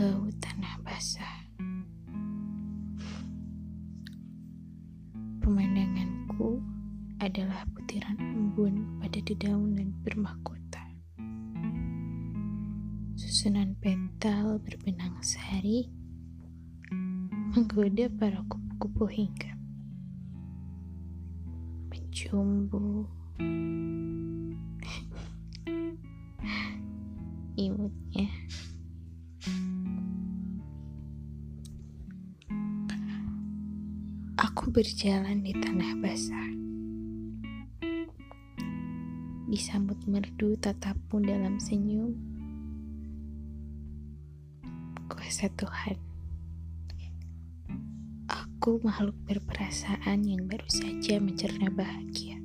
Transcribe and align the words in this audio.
bau 0.00 0.32
tanah 0.40 0.80
basah. 0.80 1.36
Pemandanganku 5.44 6.56
adalah 7.20 7.68
butiran 7.76 8.16
embun 8.16 8.96
pada 8.96 9.20
dedaunan 9.20 9.92
bermahkota. 10.00 10.80
Susunan 13.12 13.76
petal 13.76 14.56
berbenang 14.64 15.20
sehari 15.20 15.92
menggoda 17.52 18.08
para 18.16 18.40
kupu-kupu 18.48 19.04
hingga 19.04 19.52
Menjumbu 21.92 23.04
Berjalan 34.70 35.42
di 35.42 35.50
tanah 35.50 35.98
basah. 35.98 36.48
Disambut 39.50 39.98
merdu 40.06 40.54
tatapmu 40.62 41.26
dalam 41.26 41.58
senyum. 41.58 42.14
Kuasa 45.10 45.50
Tuhan. 45.58 45.98
Aku 48.30 48.78
makhluk 48.86 49.18
berperasaan 49.26 50.22
yang 50.22 50.46
baru 50.46 50.70
saja 50.70 51.18
mencerna 51.18 51.66
bahagia. 51.74 52.38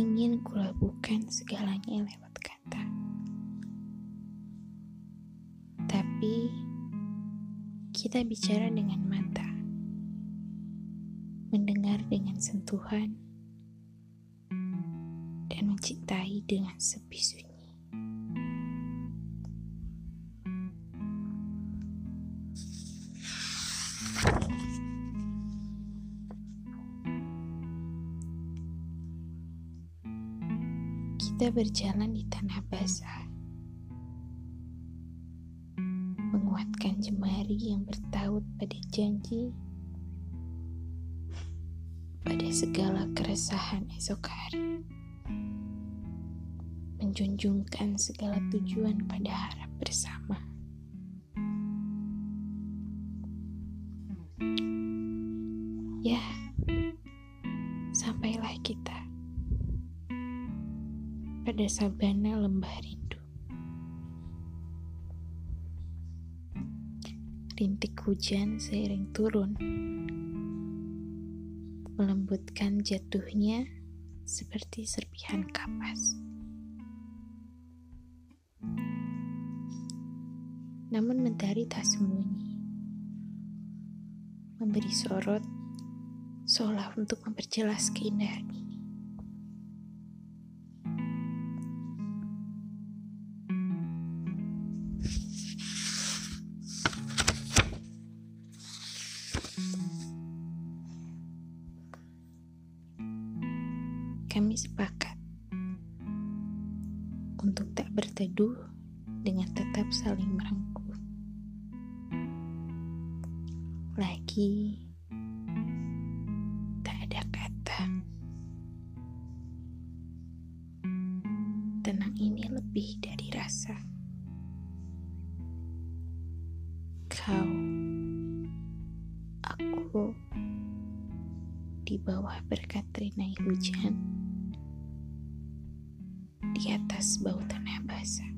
Ingin 0.00 0.40
kulabuhkan 0.40 1.28
segalanya 1.28 2.00
lewat 2.00 2.32
kata. 2.40 2.84
Tapi 5.84 6.48
kita 7.92 8.24
bicara 8.24 8.72
dengan 8.72 9.04
mata, 9.04 9.44
mendengar 11.52 12.00
dengan 12.08 12.40
sentuhan, 12.40 13.12
dan 15.52 15.68
mencintai 15.68 16.48
dengan 16.48 16.80
sepi 16.80 17.20
Kita 31.40 31.56
berjalan 31.56 32.12
di 32.12 32.20
tanah 32.28 32.60
basah, 32.68 33.24
menguatkan 36.36 37.00
jemari 37.00 37.56
yang 37.56 37.80
bertaut 37.88 38.44
pada 38.60 38.76
janji, 38.92 39.48
pada 42.28 42.44
segala 42.52 43.08
keresahan 43.16 43.88
esok 43.96 44.20
hari, 44.28 44.84
menjunjungkan 47.00 47.96
segala 47.96 48.36
tujuan 48.52 49.00
pada 49.08 49.32
harap 49.32 49.72
bersama. 49.80 50.36
Ya, 56.04 56.20
sampailah 56.20 56.49
pada 61.60 61.76
sabana 61.76 62.40
lembah 62.40 62.72
rindu. 62.80 63.20
Rintik 67.52 68.00
hujan 68.00 68.56
seiring 68.56 69.12
turun, 69.12 69.60
melembutkan 72.00 72.80
jatuhnya 72.80 73.68
seperti 74.24 74.88
serpihan 74.88 75.44
kapas. 75.52 76.16
Namun 80.88 81.20
mentari 81.20 81.68
tak 81.68 81.84
sembunyi, 81.84 82.56
memberi 84.64 84.92
sorot 84.96 85.44
seolah 86.48 86.96
untuk 86.96 87.20
memperjelas 87.28 87.92
keindahan 87.92 88.69
kami 104.30 104.54
sepakat 104.54 105.18
untuk 107.42 107.66
tak 107.74 107.90
berteduh 107.90 108.54
dengan 109.26 109.50
tetap 109.58 109.90
saling 109.90 110.38
merangkul. 110.38 110.94
Lagi 113.98 114.78
tak 116.86 117.10
ada 117.10 117.26
kata. 117.34 117.82
Tenang 121.82 122.14
ini 122.14 122.46
lebih 122.46 123.02
dari 123.02 123.34
rasa. 123.34 123.74
Kau, 127.10 127.50
aku, 129.42 130.14
di 131.82 131.98
bawah 131.98 132.38
berkat 132.46 132.86
rinai 132.94 133.34
hujan 133.42 134.09
di 136.60 136.76
atas 136.76 137.16
bau 137.24 137.40
tanah 137.48 137.80
basah. 137.88 138.29